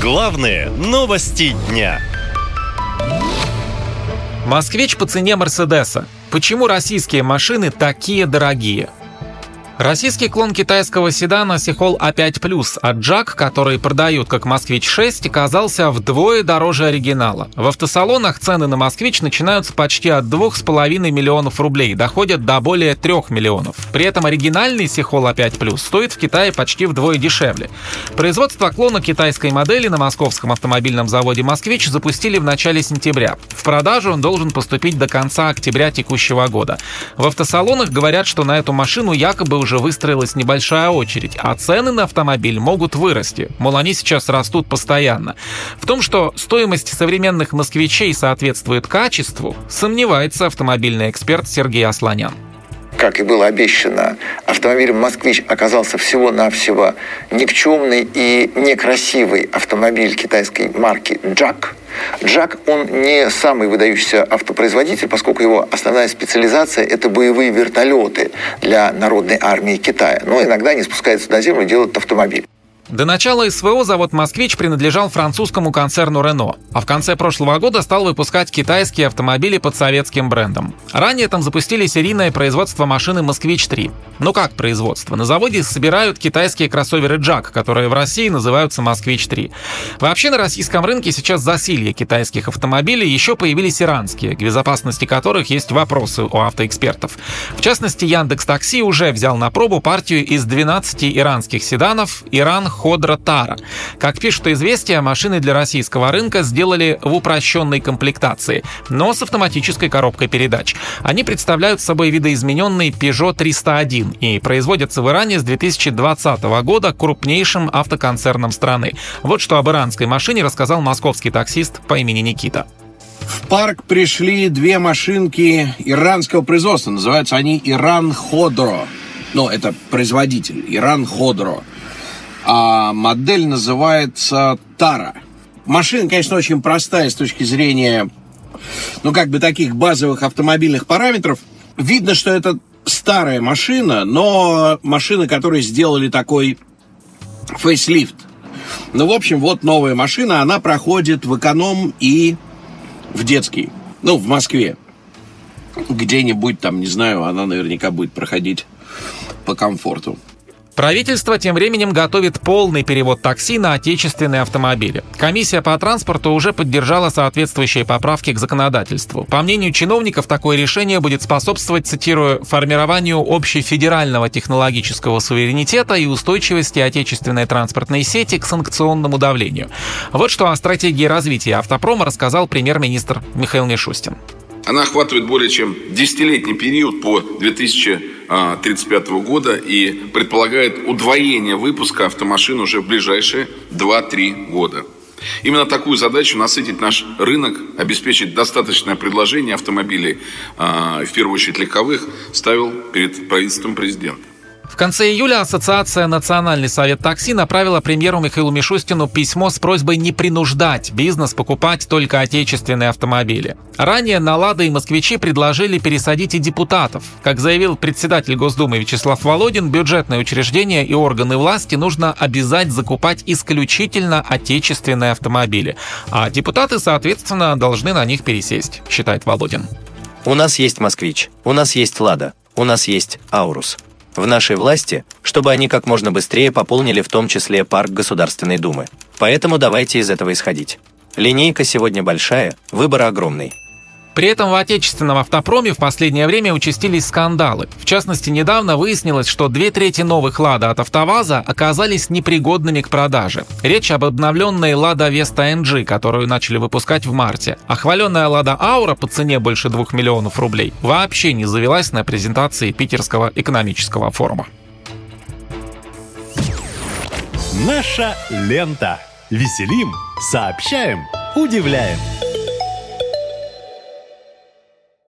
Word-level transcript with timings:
Главные 0.00 0.70
новости 0.70 1.54
дня. 1.68 2.00
Москвич 4.46 4.96
по 4.96 5.04
цене 5.04 5.36
Мерседеса. 5.36 6.06
Почему 6.30 6.66
российские 6.66 7.22
машины 7.22 7.70
такие 7.70 8.24
дорогие? 8.24 8.88
Российский 9.80 10.28
клон 10.28 10.52
китайского 10.52 11.10
седана 11.10 11.58
Сихол 11.58 11.96
А5+, 11.96 12.78
а 12.82 12.92
Джак, 12.92 13.34
который 13.34 13.78
продают 13.78 14.28
как 14.28 14.44
Москвич-6, 14.44 15.26
оказался 15.26 15.90
вдвое 15.90 16.42
дороже 16.42 16.84
оригинала. 16.84 17.48
В 17.56 17.66
автосалонах 17.66 18.38
цены 18.40 18.66
на 18.66 18.76
Москвич 18.76 19.22
начинаются 19.22 19.72
почти 19.72 20.10
от 20.10 20.26
2,5 20.26 20.98
миллионов 21.10 21.60
рублей, 21.60 21.94
доходят 21.94 22.44
до 22.44 22.60
более 22.60 22.94
3 22.94 23.14
миллионов. 23.30 23.74
При 23.90 24.04
этом 24.04 24.26
оригинальный 24.26 24.86
Сихол 24.86 25.26
А5+, 25.26 25.78
стоит 25.78 26.12
в 26.12 26.18
Китае 26.18 26.52
почти 26.52 26.84
вдвое 26.84 27.16
дешевле. 27.16 27.70
Производство 28.18 28.68
клона 28.68 29.00
китайской 29.00 29.50
модели 29.50 29.88
на 29.88 29.96
московском 29.96 30.52
автомобильном 30.52 31.08
заводе 31.08 31.42
«Москвич» 31.42 31.88
запустили 31.88 32.36
в 32.36 32.44
начале 32.44 32.82
сентября. 32.82 33.38
В 33.48 33.62
продажу 33.62 34.12
он 34.12 34.20
должен 34.20 34.50
поступить 34.50 34.98
до 34.98 35.08
конца 35.08 35.48
октября 35.48 35.90
текущего 35.90 36.48
года. 36.48 36.76
В 37.16 37.26
автосалонах 37.26 37.88
говорят, 37.88 38.26
что 38.26 38.44
на 38.44 38.58
эту 38.58 38.74
машину 38.74 39.12
якобы 39.12 39.56
уже 39.56 39.69
уже 39.70 39.78
выстроилась 39.78 40.34
небольшая 40.34 40.88
очередь, 40.88 41.36
а 41.38 41.54
цены 41.54 41.92
на 41.92 42.02
автомобиль 42.02 42.58
могут 42.58 42.96
вырасти. 42.96 43.48
Мол, 43.60 43.76
они 43.76 43.94
сейчас 43.94 44.28
растут 44.28 44.66
постоянно. 44.66 45.36
В 45.80 45.86
том, 45.86 46.02
что 46.02 46.32
стоимость 46.34 46.88
современных 46.88 47.52
москвичей 47.52 48.12
соответствует 48.12 48.88
качеству, 48.88 49.54
сомневается 49.68 50.46
автомобильный 50.46 51.08
эксперт 51.08 51.46
Сергей 51.46 51.86
Асланян 51.86 52.32
как 53.00 53.18
и 53.18 53.22
было 53.22 53.46
обещано, 53.46 54.18
автомобиль 54.44 54.92
«Москвич» 54.92 55.42
оказался 55.48 55.96
всего-навсего 55.96 56.94
никчемный 57.30 58.06
и 58.12 58.50
некрасивый 58.54 59.48
автомобиль 59.52 60.14
китайской 60.14 60.68
марки 60.68 61.18
«Джак», 61.26 61.74
Джак, 62.22 62.58
он 62.66 62.86
не 62.86 63.30
самый 63.30 63.68
выдающийся 63.68 64.22
автопроизводитель, 64.22 65.08
поскольку 65.08 65.42
его 65.42 65.68
основная 65.72 66.06
специализация– 66.08 66.84
это 66.86 67.08
боевые 67.08 67.50
вертолеты 67.50 68.30
для 68.60 68.92
народной 68.92 69.38
армии 69.40 69.76
Китая. 69.76 70.22
Но 70.24 70.40
иногда 70.40 70.70
они 70.70 70.82
спускаются 70.82 71.32
на 71.32 71.40
землю 71.40 71.62
и 71.62 71.66
делают 71.66 71.96
автомобиль. 71.96 72.46
До 72.92 73.04
начала 73.04 73.48
СВО 73.48 73.84
завод 73.84 74.12
«Москвич» 74.12 74.56
принадлежал 74.56 75.08
французскому 75.08 75.70
концерну 75.70 76.22
«Рено», 76.22 76.56
а 76.72 76.80
в 76.80 76.86
конце 76.86 77.14
прошлого 77.14 77.56
года 77.60 77.82
стал 77.82 78.04
выпускать 78.04 78.50
китайские 78.50 79.06
автомобили 79.06 79.58
под 79.58 79.76
советским 79.76 80.28
брендом. 80.28 80.74
Ранее 80.92 81.28
там 81.28 81.40
запустили 81.40 81.86
серийное 81.86 82.32
производство 82.32 82.86
машины 82.86 83.22
«Москвич-3». 83.22 83.92
Ну 84.18 84.32
как 84.32 84.54
производство? 84.54 85.14
На 85.14 85.24
заводе 85.24 85.62
собирают 85.62 86.18
китайские 86.18 86.68
кроссоверы 86.68 87.18
«Джак», 87.18 87.52
которые 87.52 87.88
в 87.88 87.92
России 87.92 88.28
называются 88.28 88.82
«Москвич-3». 88.82 89.52
Вообще 90.00 90.30
на 90.30 90.38
российском 90.38 90.84
рынке 90.84 91.12
сейчас 91.12 91.42
засилье 91.42 91.92
китайских 91.92 92.48
автомобилей, 92.48 93.08
еще 93.08 93.36
появились 93.36 93.80
иранские, 93.80 94.34
к 94.34 94.40
безопасности 94.40 95.04
которых 95.04 95.48
есть 95.48 95.70
вопросы 95.70 96.24
у 96.24 96.38
автоэкспертов. 96.38 97.18
В 97.56 97.60
частности, 97.60 98.04
Яндекс 98.04 98.44
Такси 98.46 98.82
уже 98.82 99.12
взял 99.12 99.36
на 99.36 99.52
пробу 99.52 99.80
партию 99.80 100.26
из 100.26 100.44
12 100.44 101.04
иранских 101.16 101.62
седанов 101.62 102.24
«Иран 102.32 102.68
Ходра 102.80 103.18
Тара. 103.18 103.58
Как 103.98 104.18
пишут 104.18 104.46
известия, 104.46 105.02
машины 105.02 105.40
для 105.40 105.52
российского 105.52 106.10
рынка 106.10 106.42
сделали 106.42 106.98
в 107.02 107.12
упрощенной 107.12 107.80
комплектации, 107.80 108.64
но 108.88 109.12
с 109.12 109.20
автоматической 109.20 109.90
коробкой 109.90 110.28
передач. 110.28 110.74
Они 111.02 111.22
представляют 111.22 111.82
собой 111.82 112.08
видоизмененный 112.08 112.88
Peugeot 112.88 113.34
301 113.34 114.12
и 114.20 114.38
производятся 114.38 115.02
в 115.02 115.10
Иране 115.10 115.38
с 115.38 115.42
2020 115.42 116.42
года 116.64 116.94
крупнейшим 116.94 117.68
автоконцерном 117.70 118.50
страны. 118.50 118.94
Вот 119.22 119.42
что 119.42 119.58
об 119.58 119.68
иранской 119.68 120.06
машине 120.06 120.42
рассказал 120.42 120.80
московский 120.80 121.30
таксист 121.30 121.82
по 121.86 121.98
имени 121.98 122.20
Никита. 122.20 122.66
В 123.20 123.46
парк 123.48 123.82
пришли 123.84 124.48
две 124.48 124.78
машинки 124.78 125.74
иранского 125.80 126.40
производства. 126.40 126.90
Называются 126.90 127.36
они 127.36 127.60
Иран 127.62 128.14
Ходро. 128.14 128.86
Ну, 129.34 129.48
это 129.48 129.74
производитель. 129.90 130.64
Иран 130.66 131.04
Ходро 131.04 131.62
а 132.44 132.92
модель 132.92 133.46
называется 133.46 134.58
Тара. 134.78 135.14
Машина, 135.66 136.08
конечно, 136.08 136.36
очень 136.36 136.62
простая 136.62 137.10
с 137.10 137.14
точки 137.14 137.44
зрения, 137.44 138.10
ну, 139.02 139.12
как 139.12 139.28
бы 139.28 139.38
таких 139.38 139.76
базовых 139.76 140.22
автомобильных 140.22 140.86
параметров. 140.86 141.38
Видно, 141.76 142.14
что 142.14 142.30
это 142.30 142.58
старая 142.84 143.40
машина, 143.40 144.04
но 144.04 144.78
машина, 144.82 145.28
которую 145.28 145.62
сделали 145.62 146.08
такой 146.08 146.58
фейслифт. 147.58 148.16
Ну, 148.92 149.06
в 149.06 149.12
общем, 149.12 149.40
вот 149.40 149.62
новая 149.62 149.94
машина, 149.94 150.42
она 150.42 150.60
проходит 150.60 151.24
в 151.24 151.36
эконом 151.36 151.94
и 152.00 152.36
в 153.14 153.24
детский. 153.24 153.70
Ну, 154.02 154.16
в 154.16 154.26
Москве. 154.26 154.76
Где-нибудь 155.88 156.58
там, 156.60 156.80
не 156.80 156.86
знаю, 156.86 157.24
она 157.24 157.46
наверняка 157.46 157.90
будет 157.90 158.12
проходить 158.12 158.66
по 159.44 159.54
комфорту. 159.54 160.18
Правительство 160.74 161.38
тем 161.38 161.54
временем 161.54 161.92
готовит 161.92 162.40
полный 162.40 162.82
перевод 162.82 163.20
такси 163.20 163.58
на 163.58 163.74
отечественные 163.74 164.42
автомобили. 164.42 165.04
Комиссия 165.18 165.62
по 165.62 165.76
транспорту 165.78 166.32
уже 166.32 166.52
поддержала 166.52 167.10
соответствующие 167.10 167.84
поправки 167.84 168.32
к 168.32 168.38
законодательству. 168.38 169.24
По 169.24 169.42
мнению 169.42 169.72
чиновников, 169.72 170.26
такое 170.26 170.56
решение 170.56 171.00
будет 171.00 171.22
способствовать, 171.22 171.86
цитирую, 171.86 172.44
формированию 172.44 173.18
общефедерального 173.18 174.30
технологического 174.30 175.18
суверенитета 175.20 175.94
и 175.94 176.06
устойчивости 176.06 176.78
отечественной 176.78 177.46
транспортной 177.46 178.02
сети 178.02 178.38
к 178.38 178.46
санкционному 178.46 179.18
давлению. 179.18 179.70
Вот 180.12 180.30
что 180.30 180.48
о 180.48 180.56
стратегии 180.56 181.04
развития 181.04 181.56
автопрома 181.56 182.04
рассказал 182.04 182.48
премьер-министр 182.48 183.22
Михаил 183.34 183.66
Мишустин. 183.66 184.16
Она 184.66 184.82
охватывает 184.82 185.26
более 185.26 185.48
чем 185.48 185.74
десятилетний 185.90 186.54
период 186.54 187.02
по 187.02 187.20
2035 188.30 189.08
года 189.24 189.56
и 189.56 189.90
предполагает 189.90 190.86
удвоение 190.86 191.56
выпуска 191.56 192.06
автомашин 192.06 192.60
уже 192.60 192.80
в 192.80 192.86
ближайшие 192.86 193.48
2-3 193.72 194.50
года. 194.50 194.84
Именно 195.42 195.66
такую 195.66 195.96
задачу 195.96 196.38
насытить 196.38 196.80
наш 196.80 197.04
рынок, 197.18 197.58
обеспечить 197.76 198.32
достаточное 198.32 198.94
предложение 198.94 199.54
автомобилей, 199.54 200.18
а, 200.56 201.04
в 201.04 201.12
первую 201.12 201.34
очередь 201.34 201.58
легковых, 201.58 202.06
ставил 202.32 202.70
перед 202.92 203.28
правительством 203.28 203.74
президента. 203.74 204.22
В 204.70 204.76
конце 204.76 205.10
июля 205.10 205.40
Ассоциация 205.40 206.06
«Национальный 206.06 206.68
совет 206.68 207.00
такси» 207.00 207.34
направила 207.34 207.80
премьеру 207.80 208.20
Михаилу 208.20 208.52
Мишустину 208.52 209.08
письмо 209.08 209.50
с 209.50 209.58
просьбой 209.58 209.96
не 209.96 210.12
принуждать 210.12 210.92
бизнес 210.92 211.34
покупать 211.34 211.88
только 211.88 212.20
отечественные 212.20 212.90
автомобили. 212.90 213.56
Ранее 213.76 214.20
на 214.20 214.36
«Лада» 214.36 214.62
и 214.62 214.70
«Москвичи» 214.70 215.16
предложили 215.16 215.78
пересадить 215.78 216.34
и 216.34 216.38
депутатов. 216.38 217.02
Как 217.22 217.40
заявил 217.40 217.76
председатель 217.76 218.36
Госдумы 218.36 218.78
Вячеслав 218.78 219.22
Володин, 219.24 219.70
бюджетные 219.70 220.20
учреждения 220.20 220.86
и 220.86 220.94
органы 220.94 221.36
власти 221.36 221.74
нужно 221.74 222.12
обязать 222.12 222.70
закупать 222.70 223.24
исключительно 223.26 224.20
отечественные 224.20 225.10
автомобили. 225.10 225.76
А 226.10 226.30
депутаты, 226.30 226.78
соответственно, 226.78 227.58
должны 227.58 227.92
на 227.92 228.04
них 228.04 228.22
пересесть, 228.22 228.82
считает 228.88 229.26
Володин. 229.26 229.66
У 230.24 230.34
нас 230.34 230.60
есть 230.60 230.78
«Москвич», 230.78 231.28
у 231.42 231.52
нас 231.52 231.74
есть 231.74 231.98
«Лада», 231.98 232.34
у 232.54 232.62
нас 232.62 232.86
есть 232.86 233.18
«Аурус» 233.32 233.76
в 234.16 234.26
нашей 234.26 234.56
власти, 234.56 235.04
чтобы 235.22 235.52
они 235.52 235.68
как 235.68 235.86
можно 235.86 236.12
быстрее 236.12 236.52
пополнили 236.52 237.00
в 237.00 237.08
том 237.08 237.28
числе 237.28 237.64
парк 237.64 237.90
Государственной 237.90 238.58
Думы. 238.58 238.86
Поэтому 239.18 239.58
давайте 239.58 239.98
из 239.98 240.10
этого 240.10 240.32
исходить. 240.32 240.78
Линейка 241.16 241.64
сегодня 241.64 242.02
большая, 242.02 242.56
выбор 242.70 243.02
огромный. 243.02 243.52
При 244.14 244.28
этом 244.28 244.50
в 244.50 244.54
отечественном 244.54 245.18
автопроме 245.18 245.72
в 245.72 245.76
последнее 245.76 246.26
время 246.26 246.52
участились 246.52 247.06
скандалы. 247.06 247.68
В 247.78 247.84
частности, 247.84 248.30
недавно 248.30 248.76
выяснилось, 248.76 249.26
что 249.26 249.48
две 249.48 249.70
трети 249.70 250.02
новых 250.02 250.40
«Лада» 250.40 250.70
от 250.70 250.80
«АвтоВАЗа» 250.80 251.38
оказались 251.46 252.10
непригодными 252.10 252.80
к 252.80 252.88
продаже. 252.88 253.44
Речь 253.62 253.90
об 253.90 254.04
обновленной 254.04 254.74
«Лада 254.74 255.08
Веста 255.08 255.50
NG», 255.52 255.84
которую 255.84 256.26
начали 256.26 256.56
выпускать 256.56 257.06
в 257.06 257.12
марте. 257.12 257.56
А 257.66 257.76
хваленная 257.76 258.28
«Лада 258.28 258.56
Аура» 258.58 258.94
по 258.94 259.06
цене 259.06 259.38
больше 259.38 259.68
2 259.68 259.86
миллионов 259.92 260.38
рублей 260.38 260.72
вообще 260.82 261.32
не 261.32 261.44
завелась 261.44 261.92
на 261.92 262.04
презентации 262.04 262.72
Питерского 262.72 263.32
экономического 263.34 264.10
форума. 264.10 264.46
Наша 267.66 268.16
лента. 268.30 268.98
Веселим, 269.30 269.92
сообщаем, 270.32 271.04
удивляем. 271.36 271.98